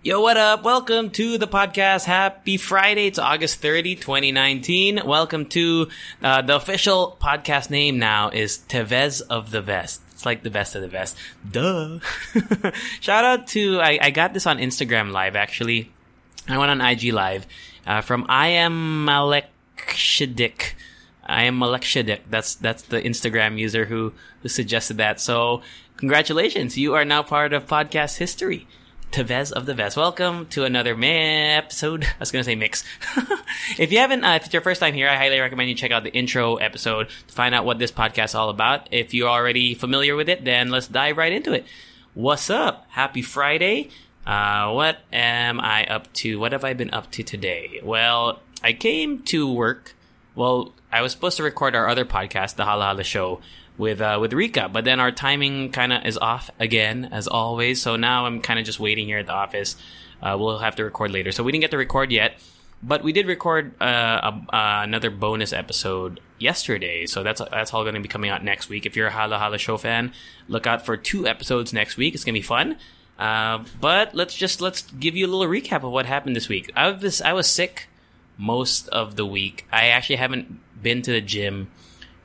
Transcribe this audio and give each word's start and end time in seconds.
Yo, 0.00 0.20
what 0.20 0.36
up? 0.36 0.62
Welcome 0.62 1.10
to 1.10 1.38
the 1.38 1.48
podcast. 1.48 2.04
Happy 2.04 2.56
Friday. 2.56 3.08
It's 3.08 3.18
August 3.18 3.60
30, 3.60 3.96
2019. 3.96 5.02
Welcome 5.04 5.46
to 5.46 5.88
uh, 6.22 6.40
the 6.40 6.54
official 6.54 7.18
podcast 7.20 7.68
name 7.68 7.98
now 7.98 8.28
is 8.28 8.58
Tevez 8.68 9.22
of 9.28 9.50
the 9.50 9.60
Vest. 9.60 10.00
It's 10.12 10.24
like 10.24 10.44
the 10.44 10.50
best 10.50 10.76
of 10.76 10.82
the 10.82 10.88
best. 10.88 11.16
Duh. 11.50 11.98
Shout 13.00 13.24
out 13.24 13.48
to, 13.48 13.80
I, 13.80 13.98
I 14.00 14.10
got 14.10 14.34
this 14.34 14.46
on 14.46 14.58
Instagram 14.58 15.10
Live 15.10 15.34
actually. 15.34 15.90
I 16.46 16.58
went 16.58 16.70
on 16.70 16.80
IG 16.80 17.12
Live 17.12 17.48
uh, 17.84 18.00
from 18.00 18.24
I 18.28 18.48
am 18.50 19.04
Malek 19.04 19.46
Shidik. 19.78 20.74
I 21.24 21.42
am 21.42 21.58
Malek 21.58 21.82
Shidik. 21.82 22.20
That's 22.30 22.54
that's 22.54 22.82
the 22.82 23.02
Instagram 23.02 23.58
user 23.58 23.86
who 23.86 24.14
who 24.42 24.48
suggested 24.48 24.98
that. 24.98 25.20
So 25.20 25.62
congratulations, 25.96 26.78
you 26.78 26.94
are 26.94 27.04
now 27.04 27.24
part 27.24 27.52
of 27.52 27.66
podcast 27.66 28.18
history. 28.18 28.68
Tevez 29.10 29.52
of 29.52 29.64
the 29.64 29.74
Vest. 29.74 29.96
Welcome 29.96 30.46
to 30.48 30.64
another 30.64 30.94
mi- 30.94 31.08
episode. 31.08 32.04
I 32.04 32.20
was 32.20 32.30
going 32.30 32.40
to 32.42 32.44
say 32.44 32.54
mix. 32.54 32.84
if 33.78 33.90
you 33.90 33.98
haven't, 33.98 34.22
uh, 34.22 34.34
if 34.34 34.44
it's 34.44 34.52
your 34.52 34.62
first 34.62 34.80
time 34.80 34.92
here, 34.92 35.08
I 35.08 35.16
highly 35.16 35.38
recommend 35.40 35.70
you 35.70 35.74
check 35.74 35.90
out 35.90 36.04
the 36.04 36.12
intro 36.12 36.56
episode 36.56 37.08
to 37.26 37.34
find 37.34 37.54
out 37.54 37.64
what 37.64 37.78
this 37.78 37.90
podcast 37.90 38.26
is 38.26 38.34
all 38.34 38.50
about. 38.50 38.88
If 38.90 39.14
you're 39.14 39.28
already 39.28 39.74
familiar 39.74 40.14
with 40.14 40.28
it, 40.28 40.44
then 40.44 40.70
let's 40.70 40.88
dive 40.88 41.16
right 41.16 41.32
into 41.32 41.52
it. 41.52 41.64
What's 42.14 42.50
up? 42.50 42.86
Happy 42.90 43.22
Friday. 43.22 43.88
Uh, 44.26 44.72
what 44.72 44.98
am 45.10 45.58
I 45.58 45.86
up 45.86 46.12
to? 46.14 46.38
What 46.38 46.52
have 46.52 46.64
I 46.64 46.74
been 46.74 46.92
up 46.92 47.10
to 47.12 47.22
today? 47.22 47.80
Well, 47.82 48.40
I 48.62 48.74
came 48.74 49.20
to 49.22 49.50
work. 49.50 49.94
Well, 50.34 50.74
I 50.92 51.00
was 51.00 51.12
supposed 51.12 51.38
to 51.38 51.42
record 51.42 51.74
our 51.74 51.88
other 51.88 52.04
podcast, 52.04 52.56
the 52.56 52.66
Hala 52.66 52.84
Hala 52.84 53.04
Show, 53.04 53.40
with 53.78 54.00
uh, 54.00 54.18
with 54.20 54.32
Rika, 54.32 54.68
but 54.68 54.84
then 54.84 55.00
our 55.00 55.12
timing 55.12 55.70
kind 55.70 55.92
of 55.92 56.04
is 56.04 56.18
off 56.18 56.50
again, 56.58 57.08
as 57.10 57.28
always. 57.28 57.80
So 57.80 57.96
now 57.96 58.26
I'm 58.26 58.40
kind 58.40 58.58
of 58.58 58.66
just 58.66 58.80
waiting 58.80 59.06
here 59.06 59.18
at 59.18 59.26
the 59.26 59.32
office. 59.32 59.76
Uh, 60.20 60.36
we'll 60.38 60.58
have 60.58 60.76
to 60.76 60.84
record 60.84 61.12
later. 61.12 61.32
So 61.32 61.44
we 61.44 61.52
didn't 61.52 61.62
get 61.62 61.70
to 61.70 61.78
record 61.78 62.10
yet, 62.10 62.38
but 62.82 63.04
we 63.04 63.12
did 63.12 63.26
record 63.26 63.80
uh, 63.80 63.84
a, 64.50 64.54
uh, 64.54 64.82
another 64.82 65.10
bonus 65.10 65.52
episode 65.52 66.20
yesterday. 66.38 67.06
So 67.06 67.22
that's 67.22 67.40
that's 67.50 67.72
all 67.72 67.84
going 67.84 67.94
to 67.94 68.00
be 68.00 68.08
coming 68.08 68.30
out 68.30 68.44
next 68.44 68.68
week. 68.68 68.84
If 68.84 68.96
you're 68.96 69.06
a 69.06 69.12
Hala 69.12 69.38
Hala 69.38 69.58
Show 69.58 69.78
fan, 69.78 70.12
look 70.48 70.66
out 70.66 70.84
for 70.84 70.96
two 70.96 71.26
episodes 71.26 71.72
next 71.72 71.96
week. 71.96 72.14
It's 72.14 72.24
going 72.24 72.34
to 72.34 72.40
be 72.40 72.46
fun. 72.46 72.76
Uh, 73.16 73.64
but 73.80 74.14
let's 74.14 74.34
just 74.34 74.60
let's 74.60 74.82
give 74.82 75.16
you 75.16 75.26
a 75.26 75.30
little 75.30 75.52
recap 75.52 75.84
of 75.84 75.92
what 75.92 76.06
happened 76.06 76.34
this 76.34 76.48
week. 76.48 76.70
I 76.76 76.90
was 76.90 77.22
I 77.22 77.32
was 77.32 77.48
sick 77.48 77.88
most 78.36 78.88
of 78.88 79.16
the 79.16 79.26
week. 79.26 79.66
I 79.72 79.88
actually 79.88 80.16
haven't 80.16 80.60
been 80.80 81.02
to 81.02 81.12
the 81.12 81.20
gym 81.20 81.70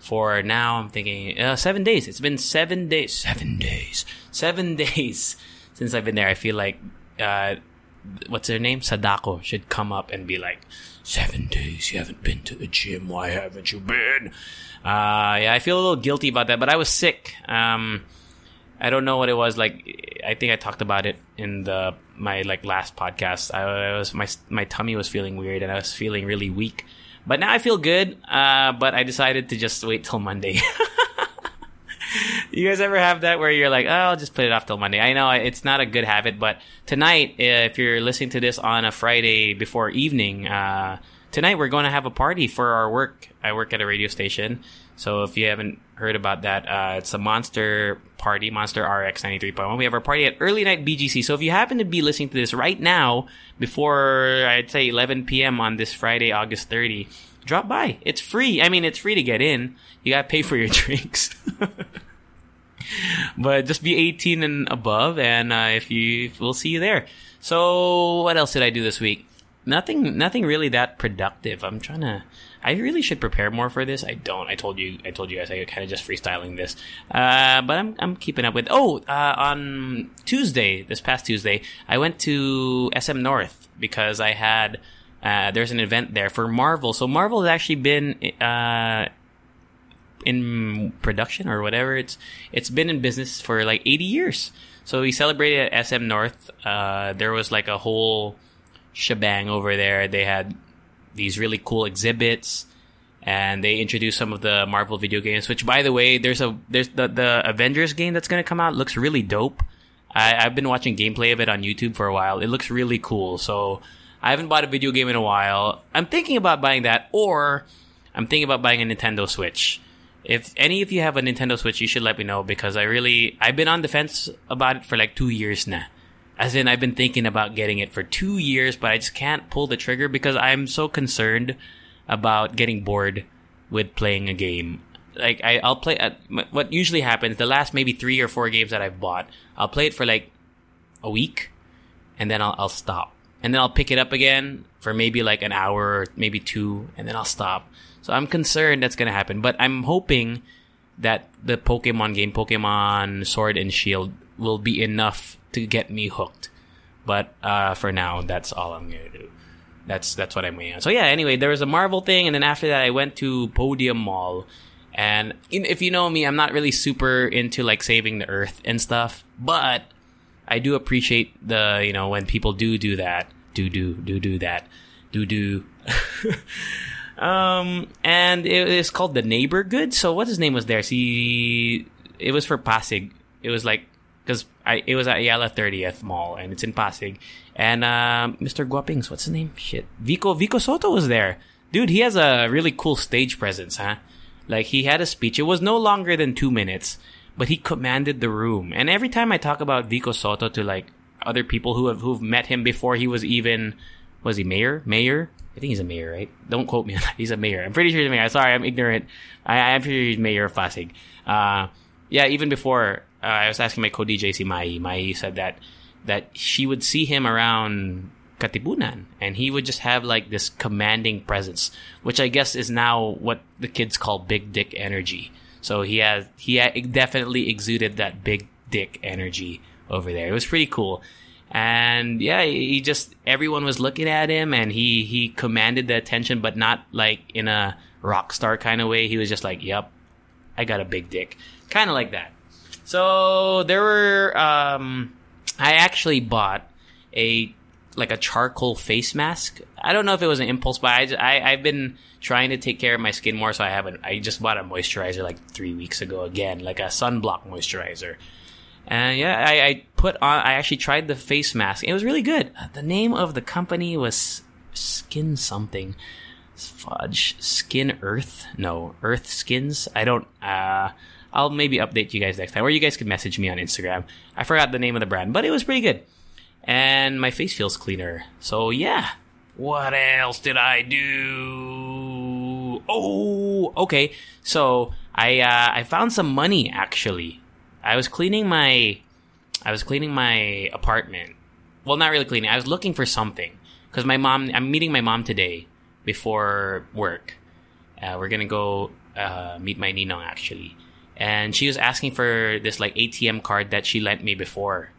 for 0.04 0.44
now. 0.44 0.76
I'm 0.76 0.90
thinking 0.90 1.40
uh, 1.40 1.56
seven 1.56 1.84
days. 1.84 2.10
It's 2.10 2.20
been 2.20 2.38
seven 2.38 2.90
days. 2.90 3.16
Seven 3.16 3.58
days. 3.58 4.06
Seven 4.32 4.76
days 4.86 5.38
since 5.74 5.94
I've 5.94 6.04
been 6.04 6.16
there. 6.16 6.28
I 6.28 6.34
feel 6.34 6.56
like 6.56 6.78
uh, 7.20 7.56
what's 8.28 8.50
her 8.50 8.60
name? 8.60 8.82
Sadako 8.82 9.40
should 9.40 9.70
come 9.70 9.94
up 9.94 10.12
and 10.12 10.28
be 10.28 10.38
like, 10.38 10.60
seven 11.04 11.48
days 11.48 11.92
you 11.92 12.00
haven't 12.00 12.22
been 12.22 12.42
to 12.44 12.56
the 12.56 12.68
gym. 12.68 13.08
Why 13.08 13.30
haven't 13.30 13.72
you 13.72 13.80
been? 13.80 14.34
Uh, 14.84 15.40
yeah, 15.40 15.54
I 15.54 15.60
feel 15.60 15.78
a 15.78 15.82
little 15.82 15.96
guilty 15.96 16.28
about 16.28 16.48
that, 16.48 16.60
but 16.60 16.68
I 16.68 16.76
was 16.76 16.90
sick. 16.90 17.36
Um, 17.48 18.04
I 18.82 18.90
don't 18.90 19.06
know 19.06 19.18
what 19.18 19.30
it 19.30 19.38
was 19.38 19.58
like. 19.58 20.20
I 20.28 20.34
think 20.34 20.52
I 20.52 20.58
talked 20.58 20.82
about 20.82 21.06
it 21.06 21.16
in 21.38 21.64
the 21.64 21.96
my 22.18 22.42
like 22.42 22.66
last 22.66 22.98
podcast. 22.98 23.54
I, 23.54 23.94
I 23.94 23.98
was 23.98 24.14
my 24.14 24.28
my 24.50 24.66
tummy 24.66 24.98
was 24.98 25.08
feeling 25.08 25.38
weird 25.38 25.64
and 25.64 25.72
I 25.72 25.76
was 25.76 25.94
feeling 25.94 26.26
really 26.26 26.50
weak. 26.50 26.86
But 27.26 27.40
now 27.40 27.52
I 27.52 27.58
feel 27.58 27.78
good. 27.78 28.18
Uh, 28.28 28.74
but 28.74 28.94
I 28.94 29.04
decided 29.04 29.50
to 29.50 29.58
just 29.58 29.84
wait 29.84 30.04
till 30.04 30.20
Monday. 30.20 30.60
you 32.52 32.68
guys 32.68 32.82
ever 32.82 32.98
have 32.98 33.22
that 33.22 33.40
where 33.40 33.52
you're 33.52 33.70
like, 33.70 33.86
oh, 33.86 33.90
I'll 33.90 34.18
just 34.18 34.34
put 34.34 34.46
it 34.46 34.52
off 34.52 34.66
till 34.66 34.78
Monday? 34.78 35.00
I 35.00 35.14
know 35.14 35.30
it's 35.32 35.64
not 35.64 35.80
a 35.80 35.86
good 35.86 36.04
habit, 36.04 36.40
but 36.40 36.60
tonight, 36.86 37.36
if 37.38 37.78
you're 37.78 38.02
listening 38.02 38.30
to 38.32 38.40
this 38.40 38.60
on 38.60 38.86
a 38.86 38.92
Friday 38.92 39.54
before 39.54 39.90
evening, 39.90 40.48
uh, 40.48 41.00
tonight 41.32 41.58
we're 41.58 41.70
going 41.70 41.86
to 41.86 41.92
have 41.92 42.06
a 42.06 42.12
party 42.12 42.48
for 42.48 42.74
our 42.74 42.92
work. 42.92 43.30
I 43.44 43.54
work 43.54 43.74
at 43.74 43.82
a 43.82 43.86
radio 43.86 44.08
station. 44.08 44.64
So 44.96 45.24
if 45.24 45.38
you 45.38 45.48
haven't 45.48 45.80
heard 45.96 46.16
about 46.16 46.44
that, 46.44 46.68
uh, 46.68 46.96
it's 46.98 47.14
a 47.14 47.18
monster 47.18 48.00
party, 48.18 48.50
Monster 48.50 48.84
RX 48.84 49.24
93.1. 49.24 49.78
We 49.78 49.84
have 49.84 49.94
our 49.94 50.02
party 50.02 50.26
at 50.26 50.38
early 50.40 50.64
night 50.64 50.86
BGC. 50.86 51.24
So 51.24 51.34
if 51.34 51.42
you 51.42 51.52
happen 51.52 51.78
to 51.80 51.86
be 51.86 52.02
listening 52.02 52.30
to 52.30 52.36
this 52.36 52.54
right 52.54 52.80
now, 52.80 53.28
before 53.60 54.46
I'd 54.48 54.72
say 54.72 54.88
11 54.88 55.26
p.m. 55.26 55.60
on 55.60 55.78
this 55.78 55.94
Friday, 55.94 56.32
August 56.32 56.70
30, 56.70 57.08
drop 57.46 57.68
by. 57.68 57.98
It's 58.02 58.22
free. 58.22 58.62
I 58.62 58.70
mean, 58.70 58.86
it's 58.86 59.00
free 59.00 59.16
to 59.16 59.24
get 59.24 59.42
in. 59.42 59.76
You 60.04 60.14
gotta 60.14 60.28
pay 60.28 60.42
for 60.42 60.56
your 60.56 60.68
drinks. 60.72 61.36
but 63.38 63.66
just 63.66 63.84
be 63.84 63.96
18 63.96 64.44
and 64.44 64.70
above, 64.70 65.20
and 65.20 65.52
uh, 65.52 65.70
if 65.72 65.92
you, 65.92 66.32
we'll 66.40 66.54
see 66.54 66.70
you 66.70 66.80
there. 66.80 67.06
So 67.40 68.22
what 68.22 68.38
else 68.38 68.54
did 68.54 68.64
I 68.64 68.70
do 68.70 68.84
this 68.84 69.00
week? 69.00 69.28
Nothing, 69.66 70.18
nothing 70.18 70.46
really 70.46 70.70
that 70.70 70.98
productive. 70.98 71.64
I'm 71.64 71.80
trying 71.80 72.02
to. 72.02 72.24
I 72.64 72.74
really 72.74 73.02
should 73.02 73.20
prepare 73.20 73.52
more 73.52 73.70
for 73.70 73.86
this. 73.86 74.04
I 74.04 74.14
don't. 74.14 74.48
I 74.48 74.56
told 74.56 74.80
you. 74.80 75.00
I 75.06 75.12
told 75.12 75.30
you 75.30 75.38
guys. 75.38 75.52
I 75.52 75.66
kind 75.66 75.84
of 75.84 75.90
just 75.90 76.08
freestyling 76.08 76.56
this. 76.56 76.76
Uh, 77.12 77.62
but 77.62 77.78
I'm 77.78 77.96
I'm 78.00 78.16
keeping 78.16 78.46
up 78.46 78.54
with. 78.54 78.68
Oh, 78.70 79.00
uh, 79.08 79.36
on 79.38 80.12
Tuesday, 80.26 80.84
this 80.84 81.02
past 81.02 81.26
Tuesday, 81.26 81.62
I 81.88 81.98
went 81.98 82.20
to 82.20 82.92
SM 82.98 83.22
North 83.22 83.68
because 83.80 84.20
I 84.20 84.32
had. 84.32 84.80
Uh, 85.22 85.52
there's 85.52 85.72
an 85.72 85.80
event 85.80 86.14
there 86.14 86.30
for 86.30 86.50
Marvel. 86.50 86.92
So 86.92 87.08
Marvel 87.08 87.44
has 87.44 87.50
actually 87.50 87.76
been 87.76 88.16
uh, 88.42 89.08
in 90.26 90.92
production 91.02 91.48
or 91.48 91.62
whatever. 91.62 91.96
It's 91.96 92.18
it's 92.52 92.70
been 92.70 92.90
in 92.90 93.00
business 93.02 93.42
for 93.42 93.64
like 93.64 93.82
80 93.86 94.04
years. 94.04 94.52
So 94.86 95.02
we 95.02 95.12
celebrated 95.12 95.72
at 95.72 95.88
SM 95.88 96.08
North. 96.08 96.52
Uh, 96.66 97.14
there 97.14 97.32
was 97.32 97.52
like 97.52 97.68
a 97.68 97.78
whole 97.78 98.36
shebang 98.92 99.50
over 99.50 99.76
there. 99.78 100.08
They 100.08 100.26
had 100.26 100.56
these 101.16 101.40
really 101.40 101.62
cool 101.64 101.86
exhibits 101.86 102.66
and 103.26 103.64
they 103.64 103.80
introduced 103.80 104.18
some 104.18 104.34
of 104.34 104.42
the 104.42 104.66
Marvel 104.68 104.98
video 104.98 105.22
games. 105.22 105.48
Which, 105.48 105.66
by 105.66 105.82
the 105.82 105.92
way, 105.92 106.18
there's 106.18 106.42
a 106.42 106.58
there's 106.70 106.90
the 106.90 107.08
the 107.08 107.42
Avengers 107.50 107.94
game 107.94 108.14
that's 108.14 108.28
gonna 108.28 108.44
come 108.44 108.60
out. 108.60 108.76
Looks 108.76 108.98
really 108.98 109.22
dope. 109.22 109.64
I, 110.14 110.46
I've 110.46 110.56
been 110.56 110.68
watching 110.70 110.96
gameplay 110.96 111.34
of 111.34 111.40
it 111.40 111.50
on 111.50 111.64
YouTube 111.64 111.96
for 111.96 112.06
a 112.06 112.14
while. 112.14 112.40
It 112.40 112.48
looks 112.48 112.70
really 112.70 113.00
cool. 113.00 113.38
So 113.38 113.82
I 114.22 114.30
haven't 114.30 114.48
bought 114.48 114.64
a 114.64 114.68
video 114.68 114.92
game 114.92 115.10
in 115.10 115.16
a 115.16 115.22
while. 115.22 115.82
I'm 115.94 116.06
thinking 116.06 116.38
about 116.38 116.62
buying 116.62 116.84
that, 116.84 117.10
or 117.12 117.66
I'm 118.14 118.28
thinking 118.28 118.44
about 118.44 118.62
buying 118.62 118.82
a 118.82 118.86
Nintendo 118.86 119.28
Switch. 119.28 119.82
If 120.24 120.54
any 120.56 120.82
of 120.82 120.92
you 120.92 121.02
have 121.02 121.18
a 121.18 121.22
Nintendo 121.22 121.58
Switch, 121.58 121.82
you 121.82 121.88
should 121.88 122.04
let 122.04 122.18
me 122.18 122.24
know 122.24 122.44
because 122.44 122.78
I 122.78 122.84
really 122.84 123.38
I've 123.42 123.56
been 123.56 123.68
on 123.68 123.82
the 123.82 123.88
fence 123.88 124.30
about 124.50 124.78
it 124.78 124.86
for 124.86 124.98
like 124.98 125.16
two 125.16 125.30
years 125.30 125.66
now. 125.66 125.86
As 126.38 126.56
in, 126.56 126.68
I've 126.68 126.80
been 126.80 126.96
thinking 126.96 127.26
about 127.26 127.56
getting 127.56 127.80
it 127.80 127.94
for 127.94 128.02
two 128.02 128.38
years, 128.38 128.76
but 128.76 128.92
I 128.92 128.98
just 128.98 129.14
can't 129.14 129.50
pull 129.50 129.68
the 129.68 129.78
trigger 129.78 130.08
because 130.08 130.36
I'm 130.36 130.68
so 130.68 130.88
concerned 130.88 131.56
about 132.08 132.56
getting 132.56 132.84
bored 132.84 133.26
with 133.70 133.96
playing 133.96 134.30
a 134.30 134.34
game. 134.34 134.82
Like 135.16 135.42
I, 135.44 135.60
I'll 135.60 135.76
play. 135.76 135.98
Uh, 135.98 136.12
what 136.52 136.74
usually 136.74 137.02
happens, 137.02 137.38
the 137.38 137.46
last 137.46 137.74
maybe 137.74 137.94
three 137.94 138.20
or 138.20 138.28
four 138.28 138.50
games 138.50 138.72
that 138.72 138.82
I've 138.82 139.00
bought, 139.00 139.30
I'll 139.56 139.68
play 139.68 139.86
it 139.86 139.94
for 139.94 140.06
like 140.06 140.32
a 141.04 141.10
week, 141.10 141.52
and 142.18 142.32
then 142.32 142.42
I'll, 142.42 142.56
I'll 142.58 142.70
stop, 142.70 143.14
and 143.44 143.54
then 143.54 143.62
I'll 143.62 143.70
pick 143.70 143.92
it 143.92 144.00
up 144.00 144.12
again 144.12 144.66
for 144.80 144.94
maybe 144.94 145.22
like 145.22 145.44
an 145.44 145.52
hour, 145.52 146.00
or 146.00 146.06
maybe 146.16 146.40
two, 146.40 146.90
and 146.98 147.08
then 147.08 147.16
I'll 147.16 147.26
stop. 147.26 147.70
So 148.02 148.12
I'm 148.12 148.26
concerned 148.26 148.82
that's 148.82 148.96
gonna 148.96 149.12
happen, 149.12 149.40
but 149.40 149.56
I'm 149.60 149.84
hoping 149.84 150.42
that 150.98 151.30
the 151.44 151.58
Pokemon 151.58 152.16
game, 152.16 152.32
Pokemon 152.32 153.26
Sword 153.28 153.56
and 153.56 153.72
Shield, 153.72 154.14
will 154.38 154.58
be 154.58 154.84
enough 154.84 155.38
to 155.54 155.66
get 155.66 155.90
me 155.90 156.08
hooked. 156.08 156.50
But 157.06 157.34
uh, 157.44 157.74
for 157.74 157.92
now, 157.92 158.22
that's 158.22 158.52
all 158.52 158.74
I'm 158.74 158.90
gonna 158.90 159.10
do. 159.10 159.30
That's 159.86 160.16
that's 160.16 160.36
what 160.36 160.46
I'm 160.46 160.56
waiting 160.56 160.76
on. 160.76 160.82
So 160.82 160.90
yeah. 160.90 161.06
Anyway, 161.06 161.36
there 161.36 161.50
was 161.50 161.62
a 161.62 161.66
Marvel 161.66 162.02
thing, 162.02 162.28
and 162.28 162.34
then 162.34 162.44
after 162.44 162.68
that, 162.68 162.82
I 162.82 162.90
went 162.92 163.16
to 163.18 163.50
Podium 163.50 163.98
Mall. 163.98 164.46
And 164.94 165.34
if 165.50 165.82
you 165.82 165.90
know 165.90 166.10
me, 166.10 166.26
I'm 166.26 166.36
not 166.36 166.54
really 166.54 166.72
super 166.72 167.26
into 167.26 167.64
like 167.64 167.82
saving 167.82 168.20
the 168.20 168.30
earth 168.30 168.62
and 168.64 168.80
stuff, 168.80 169.24
but 169.40 169.84
I 170.48 170.60
do 170.60 170.76
appreciate 170.76 171.36
the 171.46 171.84
you 171.86 171.94
know 171.94 172.10
when 172.10 172.26
people 172.26 172.54
do 172.54 172.78
do 172.78 172.96
that, 172.98 173.30
do 173.54 173.70
do 173.70 173.96
do 173.96 174.20
do 174.20 174.40
that, 174.40 174.68
do 175.12 175.26
do. 175.26 175.66
um, 177.18 177.88
and 178.04 178.46
it 178.46 178.70
is 178.70 178.90
called 178.90 179.16
the 179.16 179.22
Neighbor 179.22 179.64
Good. 179.64 179.94
So 179.94 180.14
what 180.14 180.28
his 180.28 180.40
name 180.40 180.54
was 180.54 180.68
there? 180.68 180.84
See, 180.84 181.88
it 182.20 182.32
was 182.32 182.46
for 182.46 182.58
Pasig. 182.58 183.14
It 183.42 183.50
was 183.50 183.66
like 183.66 183.88
I, 184.66 184.84
it 184.86 184.96
was 184.96 185.08
at 185.08 185.18
Ayala 185.18 185.50
30th 185.50 186.04
Mall, 186.04 186.36
and 186.36 186.54
it's 186.54 186.64
in 186.64 186.74
Pasig. 186.74 187.20
And 187.56 187.84
uh, 187.84 188.32
Mr. 188.40 188.68
Guapings, 188.68 189.10
what's 189.10 189.26
his 189.26 189.34
name? 189.34 189.52
Shit, 189.56 189.86
Vico 190.00 190.34
Vico 190.34 190.58
Sotto 190.58 190.92
was 190.92 191.08
there. 191.08 191.40
Dude, 191.72 191.90
he 191.90 192.00
has 192.00 192.16
a 192.16 192.48
really 192.48 192.72
cool 192.72 192.96
stage 192.96 193.40
presence, 193.40 193.78
huh? 193.78 193.96
Like 194.48 194.68
he 194.68 194.84
had 194.84 195.02
a 195.02 195.06
speech. 195.06 195.40
It 195.40 195.44
was 195.44 195.62
no 195.62 195.78
longer 195.78 196.16
than 196.16 196.36
two 196.36 196.52
minutes, 196.52 196.98
but 197.38 197.50
he 197.50 197.58
commanded 197.58 198.22
the 198.22 198.30
room. 198.30 198.72
And 198.74 198.90
every 198.90 199.10
time 199.10 199.32
I 199.32 199.38
talk 199.38 199.62
about 199.62 199.88
Vico 199.88 200.12
Sotto 200.12 200.50
to 200.50 200.64
like 200.64 200.88
other 201.26 201.44
people 201.44 201.76
who 201.76 201.88
have 201.88 202.02
who've 202.02 202.22
met 202.22 202.48
him 202.48 202.64
before 202.64 202.96
he 202.96 203.08
was 203.08 203.24
even 203.24 203.76
was 204.24 204.38
he 204.38 204.44
mayor? 204.44 204.82
Mayor? 204.86 205.30
I 205.56 205.60
think 205.60 205.70
he's 205.70 205.80
a 205.80 205.84
mayor, 205.84 206.12
right? 206.12 206.30
Don't 206.50 206.66
quote 206.66 206.86
me 206.86 206.96
on 206.96 207.02
that. 207.02 207.14
He's 207.18 207.30
a 207.30 207.38
mayor. 207.38 207.64
I'm 207.64 207.74
pretty 207.74 207.92
sure 207.92 208.00
he's 208.00 208.08
a 208.08 208.10
mayor. 208.10 208.28
Sorry, 208.28 208.54
I'm 208.54 208.64
ignorant. 208.64 209.06
I, 209.46 209.60
I'm 209.60 209.82
pretty 209.82 210.00
sure 210.00 210.10
he's 210.10 210.18
mayor 210.18 210.46
of 210.46 210.56
Pasig. 210.56 210.94
Uh, 211.28 211.68
yeah, 212.10 212.26
even 212.26 212.50
before 212.50 213.04
uh, 213.24 213.28
I 213.28 213.48
was 213.48 213.60
asking 213.60 213.82
my 213.82 213.90
co-DJ 213.90 214.36
si 214.36 214.44
Mai. 214.44 214.78
Mai 214.80 215.14
said 215.14 215.36
that 215.36 215.58
that 216.06 216.28
she 216.34 216.66
would 216.66 216.84
see 216.84 217.06
him 217.06 217.26
around 217.26 218.12
Katipunan, 218.40 219.06
and 219.22 219.38
he 219.38 219.50
would 219.50 219.66
just 219.66 219.80
have 219.80 220.04
like 220.04 220.30
this 220.30 220.50
commanding 220.50 221.22
presence, 221.22 221.72
which 222.02 222.20
I 222.20 222.28
guess 222.28 222.56
is 222.56 222.70
now 222.70 223.16
what 223.20 223.40
the 223.60 223.70
kids 223.70 223.98
call 223.98 224.20
big 224.20 224.52
dick 224.52 224.74
energy. 224.76 225.32
So 225.62 225.82
he 225.82 225.98
has 225.98 226.28
he 226.38 226.60
definitely 226.82 227.50
exuded 227.50 227.98
that 227.98 228.24
big 228.24 228.48
dick 228.70 229.00
energy 229.02 229.62
over 229.90 230.12
there. 230.12 230.28
It 230.28 230.34
was 230.34 230.46
pretty 230.46 230.68
cool. 230.68 231.02
And 231.50 232.22
yeah, 232.22 232.44
he 232.44 232.82
just 232.82 233.16
everyone 233.26 233.64
was 233.64 233.80
looking 233.80 234.10
at 234.10 234.30
him 234.30 234.54
and 234.54 234.72
he 234.72 235.06
he 235.06 235.30
commanded 235.30 235.88
the 235.88 235.96
attention 235.96 236.42
but 236.42 236.58
not 236.58 236.84
like 236.92 237.22
in 237.34 237.48
a 237.48 237.78
rock 238.02 238.34
star 238.34 238.58
kind 238.58 238.82
of 238.82 238.90
way. 238.90 239.08
He 239.08 239.18
was 239.18 239.30
just 239.30 239.44
like, 239.44 239.64
"Yep, 239.64 239.90
I 240.58 240.66
got 240.66 240.82
a 240.82 240.86
big 240.86 241.10
dick." 241.10 241.38
Kind 241.70 241.90
of 241.90 241.94
like 241.94 242.12
that. 242.12 242.34
So 242.84 243.64
there 243.64 243.82
were 243.82 244.38
um 244.38 245.14
I 245.60 245.74
actually 245.74 246.20
bought 246.20 246.70
a 247.16 247.54
like 247.96 248.12
a 248.12 248.18
charcoal 248.18 248.76
face 248.76 249.14
mask. 249.14 249.62
I 249.82 249.94
don't 249.94 250.06
know 250.06 250.14
if 250.14 250.22
it 250.22 250.28
was 250.28 250.40
an 250.40 250.48
impulse 250.48 250.80
buy. 250.80 251.08
I, 251.18 251.40
I 251.40 251.52
have 251.52 251.64
been 251.64 251.98
trying 252.20 252.50
to 252.50 252.58
take 252.58 252.80
care 252.80 252.96
of 252.96 253.02
my 253.02 253.12
skin 253.12 253.36
more, 253.36 253.54
so 253.54 253.64
I 253.64 253.70
haven't. 253.70 254.02
I 254.04 254.20
just 254.20 254.42
bought 254.42 254.58
a 254.58 254.64
moisturizer 254.64 255.24
like 255.24 255.38
three 255.52 255.74
weeks 255.74 256.02
ago 256.02 256.24
again, 256.24 256.60
like 256.60 256.80
a 256.80 256.84
sunblock 256.84 257.48
moisturizer. 257.48 258.16
And 258.88 259.18
yeah, 259.18 259.46
I, 259.48 259.66
I 259.66 259.84
put 259.96 260.16
on. 260.16 260.40
I 260.40 260.54
actually 260.54 260.78
tried 260.78 261.08
the 261.08 261.16
face 261.16 261.56
mask. 261.56 261.84
It 261.84 261.94
was 261.94 262.04
really 262.04 262.22
good. 262.22 262.52
The 262.74 262.84
name 262.84 263.14
of 263.14 263.34
the 263.34 263.42
company 263.42 263.96
was 263.96 264.42
Skin 264.74 265.38
something. 265.38 265.96
Fudge. 266.56 267.36
Skin 267.40 267.98
Earth? 268.02 268.46
No, 268.58 268.96
Earth 269.02 269.28
Skins. 269.28 269.88
I 269.96 270.04
don't. 270.04 270.28
Uh, 270.42 270.90
I'll 271.34 271.50
maybe 271.50 271.78
update 271.78 272.14
you 272.14 272.22
guys 272.22 272.38
next 272.38 272.54
time, 272.54 272.64
or 272.64 272.70
you 272.70 272.80
guys 272.80 272.96
can 272.96 273.08
message 273.08 273.40
me 273.40 273.50
on 273.50 273.58
Instagram. 273.58 274.06
I 274.38 274.44
forgot 274.44 274.72
the 274.72 274.80
name 274.80 274.96
of 274.96 275.02
the 275.02 275.06
brand, 275.06 275.34
but 275.34 275.44
it 275.44 275.52
was 275.52 275.64
pretty 275.64 275.82
good 275.82 276.04
and 276.64 277.20
my 277.20 277.32
face 277.32 277.54
feels 277.54 277.78
cleaner. 277.78 278.24
So 278.40 278.70
yeah. 278.70 279.12
What 279.56 279.94
else 279.94 280.40
did 280.40 280.58
I 280.58 280.82
do? 280.82 282.82
Oh, 282.90 283.74
okay. 283.78 284.14
So 284.42 284.94
I 285.14 285.42
uh, 285.42 285.72
I 285.74 285.84
found 285.84 286.14
some 286.14 286.34
money 286.34 286.72
actually. 286.72 287.42
I 287.84 287.96
was 287.96 288.08
cleaning 288.08 288.48
my 288.48 289.00
I 289.64 289.72
was 289.72 289.84
cleaning 289.84 290.12
my 290.12 290.70
apartment. 290.74 291.36
Well, 291.86 291.98
not 291.98 292.12
really 292.12 292.26
cleaning. 292.26 292.50
I 292.50 292.56
was 292.56 292.66
looking 292.66 292.94
for 292.94 293.06
something 293.06 293.58
because 293.92 294.06
my 294.06 294.18
mom. 294.18 294.50
I'm 294.54 294.72
meeting 294.72 294.92
my 294.92 295.02
mom 295.02 295.24
today 295.24 295.68
before 296.04 296.86
work. 296.94 297.36
Uh, 298.02 298.16
we're 298.18 298.30
gonna 298.30 298.46
go 298.46 298.92
uh, 299.16 299.60
meet 299.62 299.78
my 299.78 299.94
ninong 299.94 300.26
actually, 300.26 300.76
and 301.18 301.56
she 301.56 301.68
was 301.68 301.78
asking 301.78 302.12
for 302.12 302.60
this 302.62 302.80
like 302.80 302.96
ATM 302.96 303.44
card 303.44 303.72
that 303.72 303.86
she 303.86 304.00
lent 304.00 304.24
me 304.24 304.36
before 304.36 304.90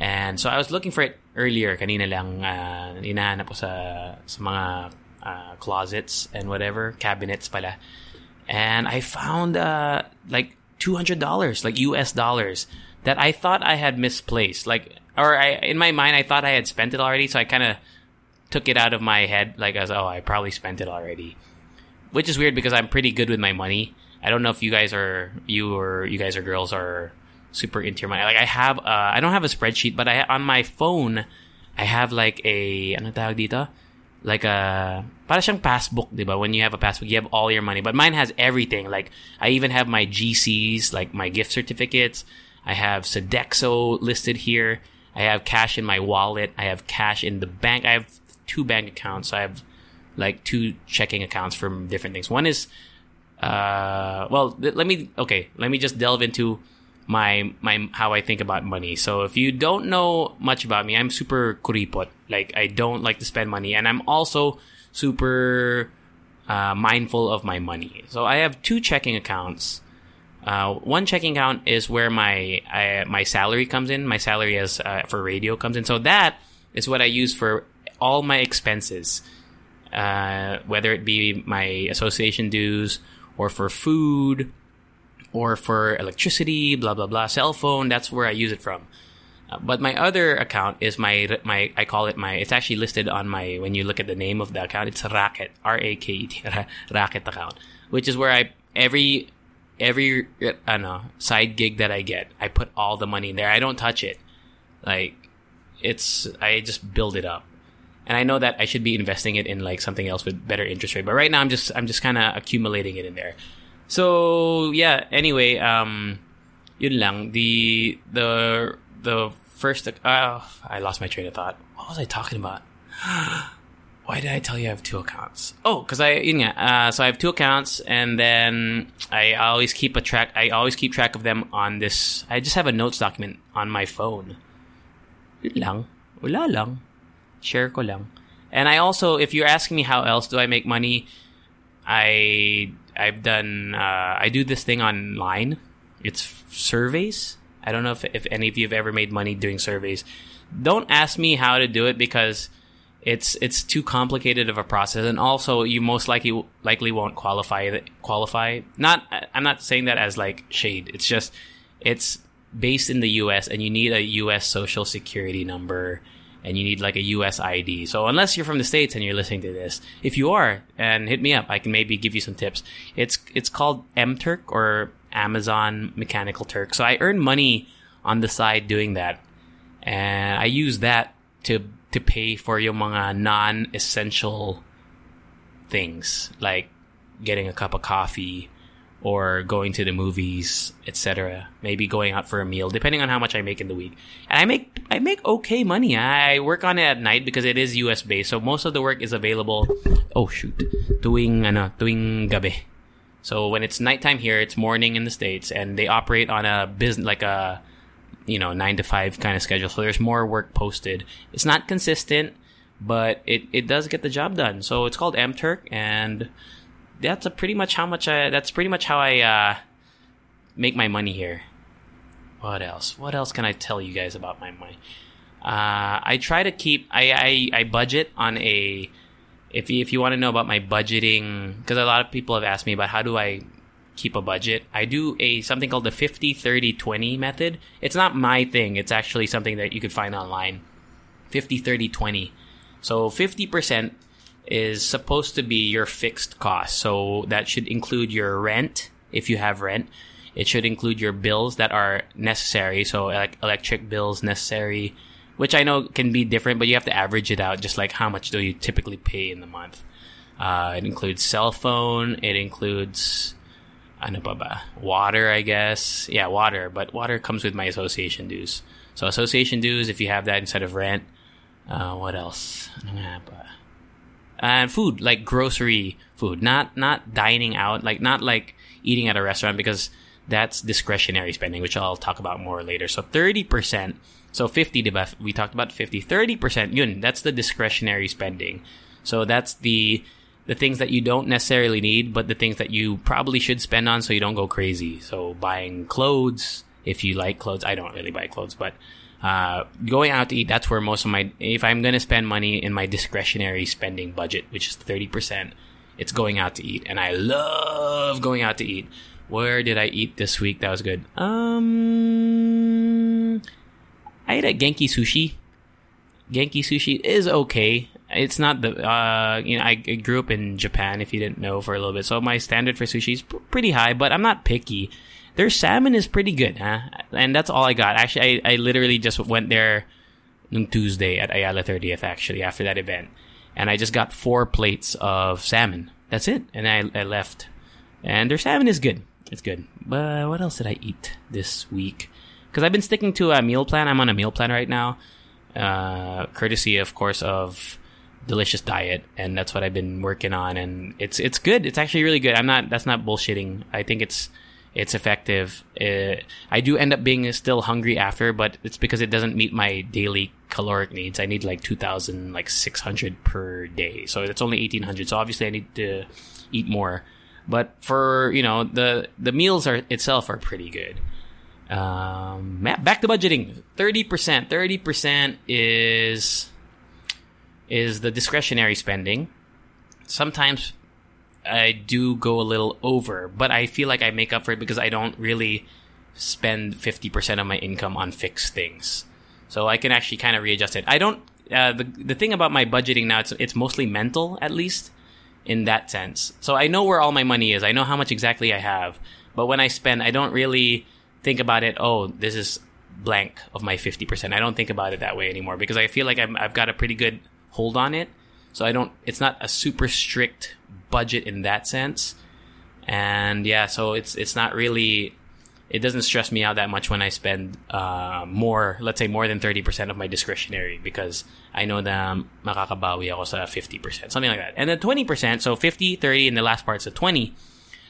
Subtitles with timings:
[0.00, 1.76] and so I was looking for it earlier.
[1.76, 4.64] Kanina lang uh, inahanap ko sa, sa mga
[5.22, 7.76] uh, closets and whatever, cabinets pala.
[8.48, 11.20] And I found uh, like $200,
[11.64, 12.66] like US dollars,
[13.04, 14.66] that I thought I had misplaced.
[14.66, 17.28] Like, or I, in my mind, I thought I had spent it already.
[17.28, 17.76] So I kind of
[18.48, 21.36] took it out of my head, like, as, oh, I probably spent it already.
[22.10, 23.94] Which is weird because I'm pretty good with my money.
[24.22, 27.12] I don't know if you guys are, you or you guys or girls are
[27.52, 28.22] super into your money.
[28.22, 31.24] Like I have, uh, I don't have a spreadsheet, but I on my phone,
[31.76, 33.68] I have like a ano tawag dito?
[34.22, 36.38] Like a para siyang passbook, diba?
[36.38, 37.80] When you have a passbook, you have all your money.
[37.80, 38.90] But mine has everything.
[38.90, 42.24] Like I even have my GCs, like my gift certificates.
[42.66, 44.80] I have Sodexo listed here.
[45.14, 46.52] I have cash in my wallet.
[46.58, 47.84] I have cash in the bank.
[47.84, 49.32] I have two bank accounts.
[49.32, 49.62] I have
[50.16, 52.28] like two checking accounts for different things.
[52.28, 52.68] One is,
[53.40, 55.48] uh, well, th- let me okay.
[55.56, 56.60] Let me just delve into
[57.06, 58.96] my my how I think about money.
[58.96, 62.08] So if you don't know much about me, I'm super kuripot.
[62.28, 64.58] Like I don't like to spend money, and I'm also
[64.92, 65.90] super
[66.48, 68.04] uh, mindful of my money.
[68.08, 69.80] So I have two checking accounts.
[70.44, 74.06] Uh, one checking account is where my I, my salary comes in.
[74.06, 75.84] My salary as uh, for radio comes in.
[75.84, 76.36] So that
[76.74, 77.64] is what I use for
[78.00, 79.22] all my expenses,
[79.92, 83.00] uh, whether it be my association dues
[83.36, 84.52] or for food
[85.32, 87.88] or for electricity, blah blah blah, cell phone.
[87.88, 88.86] That's where I use it from.
[89.50, 92.34] Uh, but my other account is my my I call it my.
[92.34, 94.88] It's actually listed on my when you look at the name of the account.
[94.88, 96.42] It's Racket R A K E T
[96.90, 97.54] Racket account,
[97.90, 99.28] which is where I every
[99.80, 103.36] every I don't know side gig that I get, I put all the money in
[103.36, 103.50] there.
[103.50, 104.18] I don't touch it.
[104.84, 105.14] Like
[105.82, 107.44] it's I just build it up.
[108.10, 110.64] And I know that I should be investing it in like something else with better
[110.64, 111.04] interest rate.
[111.04, 113.36] But right now I'm just I'm just kind of accumulating it in there.
[113.86, 115.06] So yeah.
[115.12, 116.18] Anyway, um,
[116.80, 117.30] yun lang.
[117.30, 119.86] The the the first.
[119.86, 121.56] Uh, I lost my train of thought.
[121.76, 122.62] What was I talking about?
[124.06, 125.54] Why did I tell you I have two accounts?
[125.64, 129.94] Oh, because I nga, uh, so I have two accounts, and then I always keep
[129.94, 130.32] a track.
[130.34, 132.24] I always keep track of them on this.
[132.28, 134.36] I just have a notes document on my phone.
[135.42, 135.86] Yun lang.
[136.20, 136.80] Wala lang.
[137.40, 138.10] Share ko lang.
[138.52, 141.06] And I also, if you're asking me how else do I make money,
[141.86, 145.58] I I've done uh, I do this thing online.
[146.02, 147.36] It's surveys.
[147.62, 150.04] I don't know if if any of you have ever made money doing surveys.
[150.50, 152.50] Don't ask me how to do it because
[153.02, 157.80] it's it's too complicated of a process, and also you most likely likely won't qualify
[158.02, 158.60] qualify.
[158.76, 159.02] Not
[159.34, 160.90] I'm not saying that as like shade.
[160.92, 161.32] It's just
[161.80, 162.18] it's
[162.58, 163.48] based in the U.S.
[163.48, 164.46] and you need a U.S.
[164.46, 166.02] social security number
[166.44, 167.86] and you need like a US ID.
[167.86, 171.08] So unless you're from the States and you're listening to this, if you are, and
[171.08, 172.62] hit me up, I can maybe give you some tips.
[172.96, 176.74] It's, it's called MTurk or Amazon Mechanical Turk.
[176.74, 177.68] So I earn money
[178.04, 179.20] on the side doing that.
[179.82, 184.62] And I use that to to pay for yung mga non-essential
[185.68, 186.68] things like
[187.22, 188.48] getting a cup of coffee
[189.02, 191.48] or going to the movies, etc.
[191.62, 193.96] Maybe going out for a meal, depending on how much I make in the week.
[194.28, 195.96] And I make I make okay money.
[195.96, 198.82] I work on it at night because it is US based, so most of the
[198.82, 199.66] work is available.
[200.14, 200.62] Oh shoot,
[201.00, 202.54] doing ano, doing gabi.
[203.22, 206.66] So when it's nighttime here, it's morning in the states, and they operate on a
[206.66, 207.62] business like a
[208.26, 209.68] you know nine to five kind of schedule.
[209.68, 211.04] So there's more work posted.
[211.32, 212.34] It's not consistent,
[212.80, 214.62] but it it does get the job done.
[214.62, 216.28] So it's called MTurk, and
[217.00, 218.30] that's a pretty much how much I.
[218.30, 219.56] That's pretty much how I uh,
[220.56, 221.42] make my money here.
[222.40, 222.98] What else?
[222.98, 224.78] What else can I tell you guys about my money?
[225.42, 226.88] Uh, I try to keep.
[226.90, 228.90] I, I I budget on a.
[229.50, 232.44] If if you want to know about my budgeting, because a lot of people have
[232.44, 233.40] asked me about how do I
[233.96, 237.58] keep a budget, I do a something called the 50 30 20 method.
[237.80, 238.76] It's not my thing.
[238.76, 240.62] It's actually something that you could find online.
[241.30, 242.32] 50 30 20.
[242.80, 243.92] So 50%
[244.46, 246.78] is supposed to be your fixed cost.
[246.78, 249.88] So that should include your rent if you have rent.
[250.34, 252.84] It should include your bills that are necessary.
[252.84, 254.94] So like electric bills necessary,
[255.36, 257.60] which I know can be different, but you have to average it out.
[257.60, 259.82] Just like how much do you typically pay in the month?
[260.38, 262.14] Uh, it includes cell phone.
[262.22, 263.34] It includes
[264.00, 264.62] ano pa ba?
[264.80, 266.08] Water, I guess.
[266.08, 266.70] Yeah, water.
[266.70, 268.62] But water comes with my association dues.
[268.94, 271.04] So association dues, if you have that instead of rent.
[271.68, 272.68] Uh, what else?
[274.40, 279.22] And food like grocery food not not dining out like not like eating at a
[279.22, 279.90] restaurant because
[280.28, 283.94] that's discretionary spending which i'll talk about more later so 30%
[284.32, 285.14] so 50 diba?
[285.20, 288.62] we talked about 50 30% yun that's the discretionary spending
[289.04, 290.02] so that's the
[290.46, 293.88] the things that you don't necessarily need but the things that you probably should spend
[293.88, 297.94] on so you don't go crazy so buying clothes if you like clothes i don't
[297.94, 298.72] really buy clothes but
[299.22, 302.26] uh, going out to eat, that's where most of my, if I'm going to spend
[302.26, 305.52] money in my discretionary spending budget, which is 30%,
[305.98, 306.84] it's going out to eat.
[306.86, 308.88] And I love going out to eat.
[309.28, 310.60] Where did I eat this week?
[310.60, 311.04] That was good.
[311.16, 311.60] Um,
[314.26, 315.34] I ate at Genki Sushi.
[316.32, 317.88] Genki Sushi is okay.
[318.08, 321.60] It's not the, uh, you know, I grew up in Japan, if you didn't know,
[321.60, 322.06] for a little bit.
[322.06, 324.90] So my standard for sushi is pretty high, but I'm not picky.
[325.40, 326.80] Their salmon is pretty good, huh?
[327.12, 327.96] And that's all I got.
[327.96, 329.86] Actually, I, I literally just went there
[330.54, 333.08] on Tuesday at Ayala 30th, actually, after that event.
[333.56, 335.92] And I just got four plates of salmon.
[336.10, 336.42] That's it.
[336.52, 337.48] And I, I left.
[338.04, 339.00] And their salmon is good.
[339.32, 339.64] It's good.
[339.80, 342.10] But what else did I eat this week?
[342.50, 343.88] Because I've been sticking to a meal plan.
[343.88, 344.98] I'm on a meal plan right now.
[345.56, 347.78] Uh, courtesy, of course, of
[348.26, 352.04] delicious diet and that's what I've been working on and it's it's good it's actually
[352.04, 354.28] really good I'm not that's not bullshitting I think it's
[354.74, 355.64] it's effective.
[355.80, 356.16] Uh,
[356.50, 359.80] I do end up being still hungry after, but it's because it doesn't meet my
[359.80, 361.18] daily caloric needs.
[361.18, 364.06] I need like 2,000, like 600 per day.
[364.06, 365.08] So it's only 1,800.
[365.08, 366.04] So obviously I need to
[366.52, 367.02] eat more.
[367.48, 371.00] But for, you know, the, the meals are itself are pretty good.
[371.68, 373.62] Um, back to budgeting.
[373.76, 374.48] 30%.
[374.48, 376.48] 30% is,
[377.68, 379.28] is the discretionary spending.
[380.06, 380.74] Sometimes
[381.44, 384.58] I do go a little over, but I feel like I make up for it
[384.58, 385.66] because I don't really
[386.14, 389.04] spend 50% of my income on fixed things.
[389.48, 390.84] So I can actually kind of readjust it.
[390.86, 394.50] I don't, uh, the, the thing about my budgeting now, it's, it's mostly mental, at
[394.50, 394.90] least
[395.44, 396.32] in that sense.
[396.40, 397.62] So I know where all my money is.
[397.62, 398.98] I know how much exactly I have.
[399.34, 400.86] But when I spend, I don't really
[401.22, 401.76] think about it.
[401.80, 402.60] Oh, this is
[402.98, 404.34] blank of my 50%.
[404.34, 406.68] I don't think about it that way anymore because I feel like i have got
[406.68, 407.20] a pretty good
[407.50, 408.08] hold on it.
[408.52, 410.56] So I don't, it's not a super strict
[410.90, 412.14] budget in that sense.
[412.86, 415.14] And yeah, so it's, it's not really,
[415.68, 419.28] it doesn't stress me out that much when I spend, uh, more, let's say more
[419.28, 421.24] than 30% of my discretionary because
[421.54, 424.54] I know that makakabawi ako sa 50%, something like that.
[424.56, 427.34] And then 20%, so 50, 30, and the last part's a 20.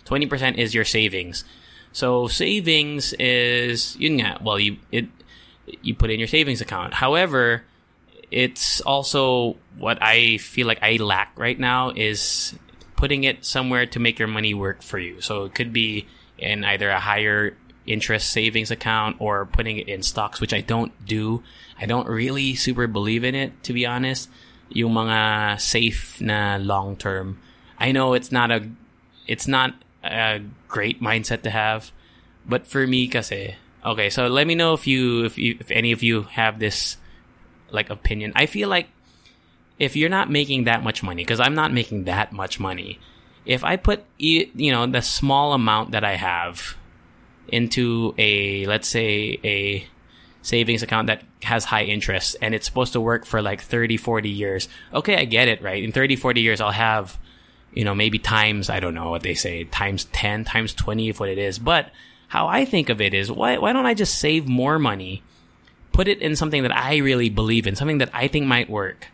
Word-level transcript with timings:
20% 0.05 0.59
is 0.59 0.75
your 0.75 0.85
savings. 0.85 1.45
So 1.93 2.29
savings 2.29 3.15
is, 3.15 3.97
yun 3.97 4.21
nga, 4.21 4.39
well, 4.43 4.59
you, 4.61 4.77
it, 4.93 5.07
you 5.83 5.95
put 5.95 6.11
in 6.11 6.19
your 6.19 6.29
savings 6.29 6.61
account. 6.61 6.95
However, 6.95 7.65
it's 8.31 8.81
also 8.83 9.57
what 9.79 9.99
I 10.03 10.39
feel 10.39 10.67
like 10.67 10.79
I 10.83 10.97
lack 10.97 11.39
right 11.39 11.59
now 11.59 11.91
is 11.91 12.55
putting 13.01 13.25
it 13.25 13.47
somewhere 13.47 13.87
to 13.87 13.99
make 13.99 14.19
your 14.19 14.29
money 14.29 14.53
work 14.53 14.83
for 14.83 14.99
you. 14.99 15.23
So 15.23 15.45
it 15.45 15.55
could 15.55 15.73
be 15.73 16.07
in 16.37 16.65
either 16.65 16.91
a 16.91 17.01
higher 17.01 17.57
interest 17.87 18.29
savings 18.31 18.71
account 18.71 19.17
or 19.19 19.47
putting 19.47 19.79
it 19.79 19.89
in 19.89 20.03
stocks, 20.03 20.39
which 20.39 20.53
I 20.53 20.61
don't 20.61 20.93
do. 21.07 21.43
I 21.81 21.87
don't 21.87 22.07
really 22.07 22.55
super 22.55 22.87
believe 22.87 23.25
in 23.25 23.35
it, 23.35 23.57
to 23.65 23.73
be 23.73 23.87
honest. 23.87 24.29
Yung 24.69 24.93
mga 24.93 25.59
safe 25.59 26.21
na 26.21 26.59
long 26.61 26.95
term. 26.95 27.41
I 27.79 27.91
know 27.93 28.13
it's 28.13 28.31
not 28.31 28.51
a, 28.51 28.69
it's 29.27 29.49
not 29.49 29.73
a 30.05 30.43
great 30.69 31.01
mindset 31.01 31.41
to 31.49 31.51
have, 31.51 31.93
but 32.45 32.67
for 32.67 32.87
me, 32.87 33.09
kasi, 33.09 33.57
okay, 33.81 34.11
so 34.11 34.29
let 34.29 34.47
me 34.47 34.55
know 34.55 34.75
if 34.75 34.87
you, 34.87 35.25
if 35.25 35.39
you, 35.39 35.57
if 35.59 35.71
any 35.71 35.93
of 35.93 36.03
you 36.03 36.25
have 36.37 36.59
this 36.59 36.99
like 37.71 37.89
opinion. 37.89 38.33
I 38.37 38.45
feel 38.45 38.69
like 38.69 38.89
if 39.81 39.97
you're 39.97 40.09
not 40.09 40.31
making 40.31 40.65
that 40.65 40.85
much 40.85 41.03
money, 41.03 41.25
because 41.25 41.41
I'm 41.41 41.55
not 41.57 41.73
making 41.73 42.05
that 42.05 42.33
much 42.33 42.61
money, 42.61 43.01
if 43.45 43.65
I 43.65 43.77
put 43.77 44.05
you 44.19 44.49
know 44.57 44.87
the 44.87 45.03
small 45.03 45.53
amount 45.53 45.91
that 45.91 46.05
I 46.05 46.15
have 46.15 46.77
into 47.49 48.15
a 48.17 48.67
let's 48.67 48.87
say 48.87 49.41
a 49.43 49.87
savings 50.43 50.83
account 50.83 51.09
that 51.09 51.23
has 51.43 51.65
high 51.65 51.85
interest 51.85 52.37
and 52.41 52.55
it's 52.55 52.67
supposed 52.67 52.93
to 52.93 53.01
work 53.01 53.25
for 53.27 53.43
like 53.43 53.61
30, 53.61 53.97
40 53.97 54.29
years. 54.29 54.69
Okay, 54.93 55.17
I 55.17 55.25
get 55.25 55.49
it, 55.49 55.63
right? 55.63 55.83
In 55.83 55.93
30, 55.93 56.17
40 56.17 56.41
years, 56.41 56.61
I'll 56.61 56.71
have, 56.71 57.19
you 57.73 57.85
know, 57.85 57.95
maybe 57.95 58.19
times, 58.19 58.71
I 58.71 58.81
don't 58.81 58.95
know 58.95 59.11
what 59.11 59.23
they 59.23 59.35
say, 59.35 59.65
times 59.65 60.07
10, 60.07 60.45
times 60.45 60.75
20 60.75 61.11
if 61.11 61.21
what 61.21 61.29
it 61.29 61.39
is. 61.39 61.59
But 61.59 61.91
how 62.29 62.47
I 62.47 62.65
think 62.65 62.89
of 62.89 63.01
it 63.01 63.15
is, 63.15 63.31
why, 63.31 63.59
why 63.59 63.73
don't 63.73 63.87
I 63.87 63.95
just 63.95 64.19
save 64.19 64.49
more 64.49 64.79
money, 64.79 65.23
put 65.93 66.09
it 66.09 66.21
in 66.21 66.37
something 66.37 66.63
that 66.63 66.77
I 66.77 66.99
really 66.99 67.29
believe 67.29 67.67
in, 67.67 67.77
something 67.77 67.99
that 67.99 68.11
I 68.13 68.29
think 68.29 68.47
might 68.47 68.71
work, 68.71 69.09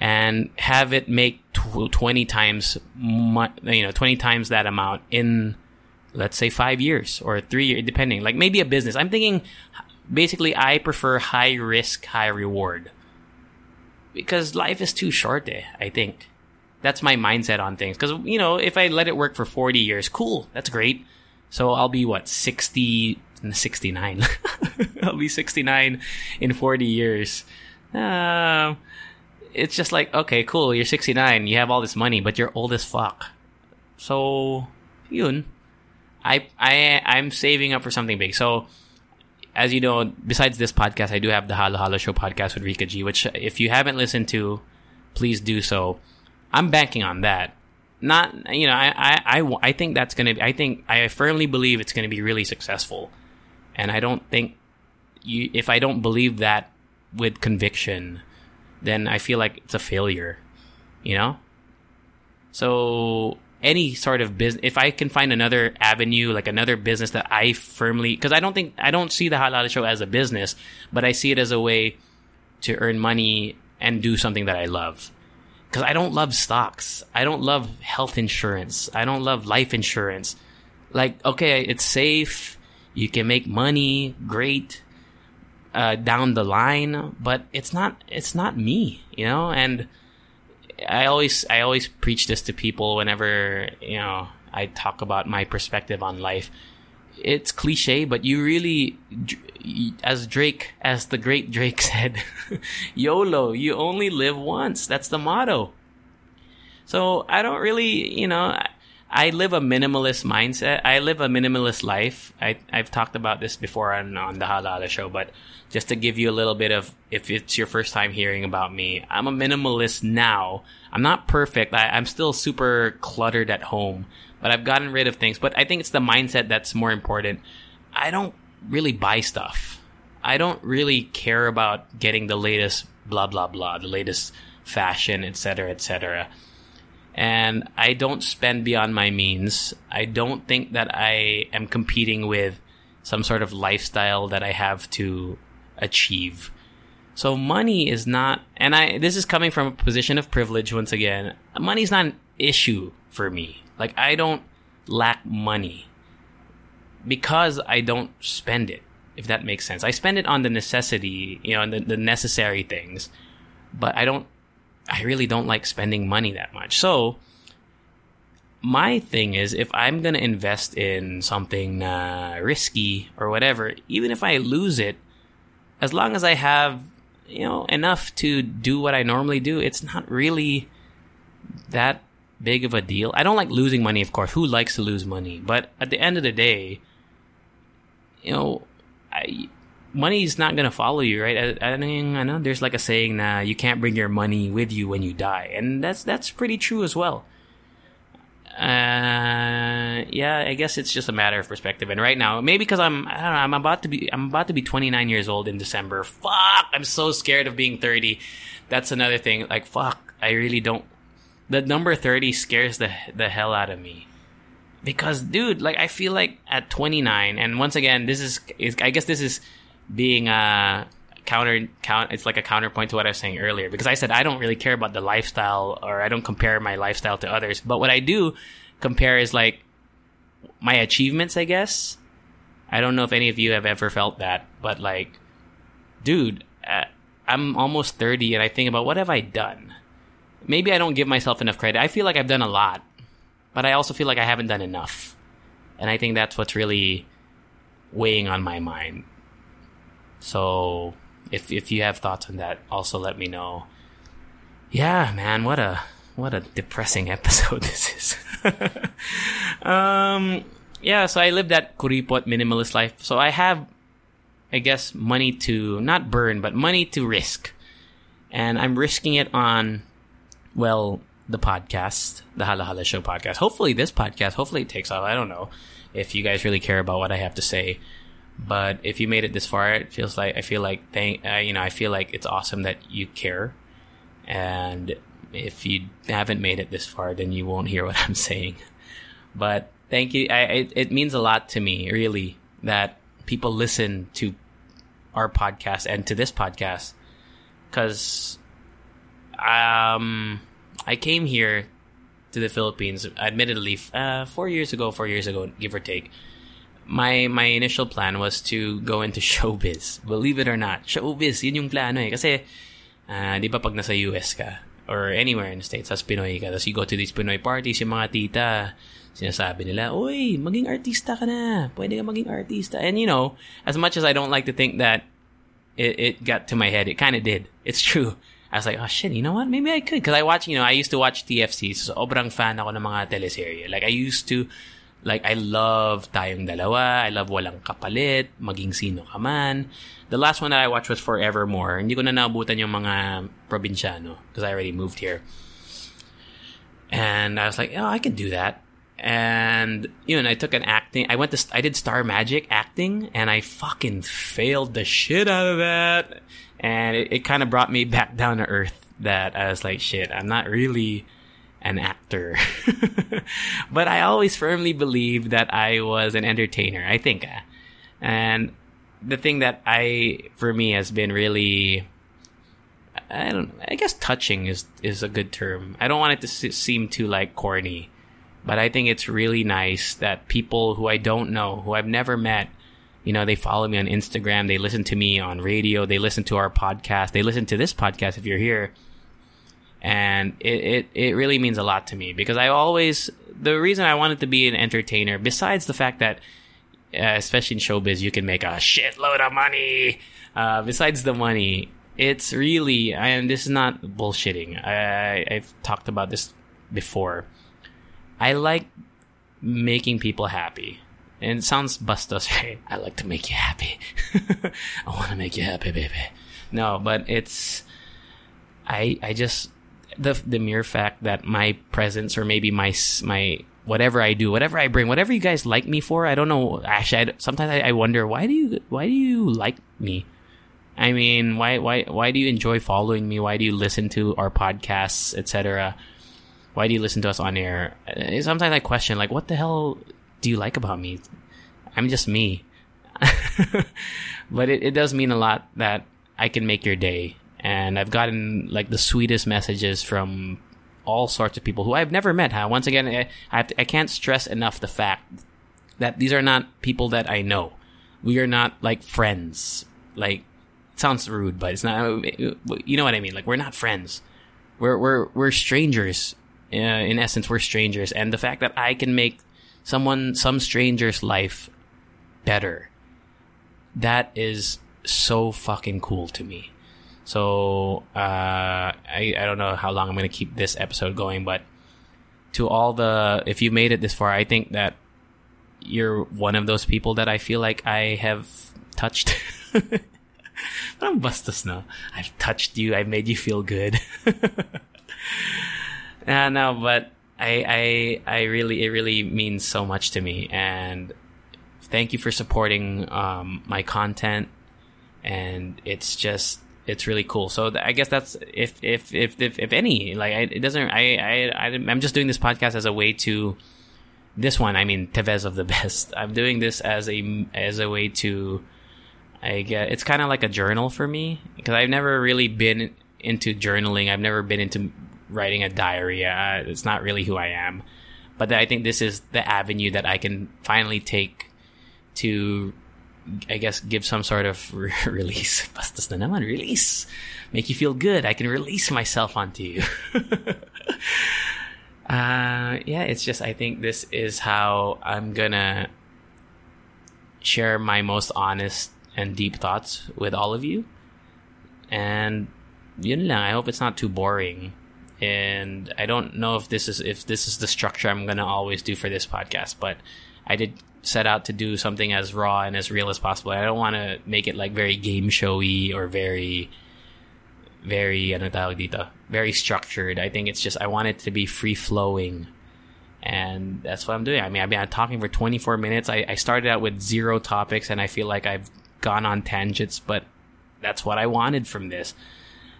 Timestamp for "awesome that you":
282.26-283.06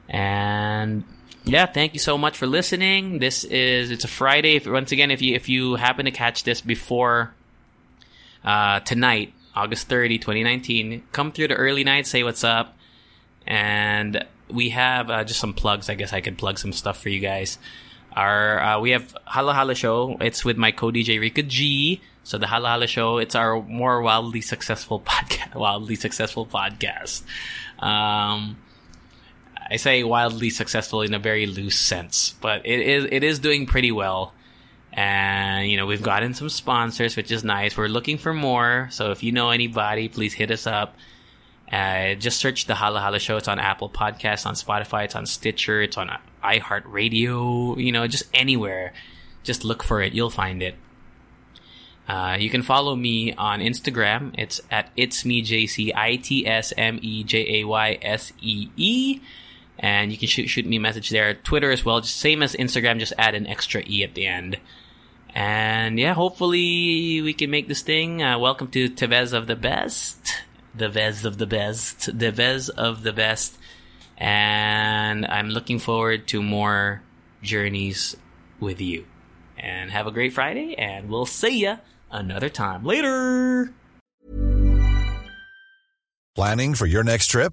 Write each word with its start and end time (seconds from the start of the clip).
And 0.08 1.04
yeah, 1.44 1.66
thank 1.66 1.92
you 1.92 2.00
so 2.00 2.16
much 2.16 2.36
for 2.36 2.46
listening. 2.46 3.18
This 3.18 3.44
is 3.44 3.90
it's 3.90 4.04
a 4.04 4.08
Friday. 4.08 4.56
If, 4.56 4.66
once 4.66 4.92
again, 4.92 5.10
if 5.10 5.20
you 5.22 5.34
if 5.34 5.48
you 5.48 5.74
happen 5.74 6.06
to 6.06 6.10
catch 6.10 6.44
this 6.44 6.60
before 6.60 7.34
uh, 8.44 8.80
tonight, 8.80 9.32
August 9.54 9.88
30, 9.88 10.18
2019, 10.18 11.02
come 11.12 11.32
through 11.32 11.48
the 11.48 11.54
early 11.54 11.84
night, 11.84 12.06
say 12.06 12.22
what's 12.22 12.44
up, 12.44 12.76
and 13.46 14.24
we 14.48 14.70
have 14.70 15.10
uh, 15.10 15.24
just 15.24 15.40
some 15.40 15.54
plugs. 15.54 15.88
I 15.88 15.94
guess 15.94 16.12
I 16.12 16.20
could 16.20 16.38
plug 16.38 16.58
some 16.58 16.72
stuff 16.72 17.00
for 17.00 17.08
you 17.08 17.20
guys. 17.20 17.58
Our 18.12 18.60
uh, 18.60 18.80
we 18.80 18.90
have 18.90 19.16
Hala 19.24 19.54
Hala 19.54 19.74
Show. 19.74 20.16
It's 20.20 20.44
with 20.44 20.56
my 20.56 20.72
co-DJ 20.72 21.20
Rika 21.20 21.42
G. 21.42 22.00
So 22.24 22.38
the 22.38 22.46
Hala 22.46 22.68
Hala 22.70 22.86
Show. 22.86 23.18
It's 23.18 23.34
our 23.34 23.62
more 23.62 24.02
wildly 24.02 24.40
successful 24.40 25.00
podcast. 25.06 25.54
Wildly 25.54 25.94
successful 25.94 26.46
podcast. 26.46 27.22
Um, 27.78 28.58
I 29.70 29.76
say 29.76 30.02
wildly 30.02 30.50
successful 30.50 31.02
in 31.02 31.14
a 31.14 31.18
very 31.18 31.46
loose 31.46 31.78
sense, 31.78 32.34
but 32.40 32.66
it 32.66 32.80
is 32.80 33.06
it 33.12 33.22
is 33.22 33.38
doing 33.38 33.66
pretty 33.66 33.92
well. 33.92 34.34
And 35.00 35.70
you 35.70 35.78
know 35.78 35.86
we've 35.86 36.02
gotten 36.02 36.34
some 36.34 36.50
sponsors, 36.50 37.16
which 37.16 37.30
is 37.30 37.42
nice. 37.42 37.74
We're 37.74 37.88
looking 37.88 38.18
for 38.18 38.34
more. 38.34 38.88
So 38.90 39.12
if 39.12 39.22
you 39.22 39.32
know 39.32 39.48
anybody, 39.48 40.08
please 40.08 40.34
hit 40.34 40.50
us 40.50 40.66
up. 40.66 40.94
Uh, 41.72 42.16
just 42.16 42.38
search 42.38 42.66
the 42.66 42.74
Hala 42.74 43.00
Hala 43.00 43.18
Show. 43.18 43.38
It's 43.38 43.48
on 43.48 43.58
Apple 43.58 43.88
Podcasts, 43.88 44.44
on 44.44 44.54
Spotify, 44.54 45.04
it's 45.04 45.16
on 45.16 45.24
Stitcher, 45.24 45.80
it's 45.80 45.96
on 45.96 46.10
iHeartRadio. 46.44 47.82
You 47.82 47.92
know, 47.92 48.06
just 48.08 48.24
anywhere. 48.34 48.92
Just 49.42 49.64
look 49.64 49.82
for 49.82 50.02
it. 50.02 50.12
You'll 50.12 50.28
find 50.28 50.62
it. 50.62 50.74
Uh, 52.06 52.36
you 52.38 52.50
can 52.50 52.62
follow 52.62 52.94
me 52.94 53.32
on 53.32 53.60
Instagram. 53.60 54.34
It's 54.36 54.60
at 54.70 54.90
it's 54.96 55.24
me 55.24 55.40
I 55.96 56.16
T 56.16 56.46
S 56.46 56.74
M 56.76 56.98
E 57.00 57.24
J 57.24 57.60
A 57.60 57.64
Y 57.64 57.98
S 58.02 58.34
E 58.42 58.68
E, 58.76 59.20
and 59.78 60.12
you 60.12 60.18
can 60.18 60.28
shoot 60.28 60.48
shoot 60.48 60.66
me 60.66 60.76
a 60.76 60.80
message 60.80 61.08
there. 61.08 61.32
Twitter 61.32 61.70
as 61.70 61.86
well, 61.86 62.02
just 62.02 62.18
same 62.18 62.42
as 62.42 62.54
Instagram. 62.54 62.98
Just 62.98 63.14
add 63.16 63.34
an 63.34 63.46
extra 63.46 63.82
e 63.86 64.04
at 64.04 64.14
the 64.14 64.26
end. 64.26 64.58
And 65.34 65.98
yeah, 65.98 66.14
hopefully 66.14 67.22
we 67.22 67.32
can 67.32 67.50
make 67.50 67.68
this 67.68 67.82
thing. 67.82 68.22
Uh, 68.22 68.38
welcome 68.38 68.68
to 68.68 68.88
Tevez 68.88 69.32
of 69.32 69.46
the 69.46 69.56
Best, 69.56 70.34
the 70.74 70.88
Vez 70.88 71.24
of 71.24 71.38
the 71.38 71.46
Best, 71.46 72.18
the 72.18 72.32
Vez 72.32 72.68
of 72.68 73.02
the 73.02 73.12
Best, 73.12 73.56
and 74.16 75.24
I'm 75.26 75.50
looking 75.50 75.78
forward 75.78 76.26
to 76.28 76.42
more 76.42 77.02
journeys 77.42 78.16
with 78.58 78.80
you. 78.80 79.06
And 79.56 79.90
have 79.90 80.06
a 80.06 80.10
great 80.10 80.32
Friday, 80.32 80.74
and 80.74 81.08
we'll 81.10 81.26
see 81.26 81.60
ya 81.60 81.76
another 82.10 82.48
time. 82.48 82.84
Later. 82.84 83.72
Planning 86.34 86.74
for 86.74 86.86
your 86.86 87.04
next 87.04 87.26
trip? 87.26 87.52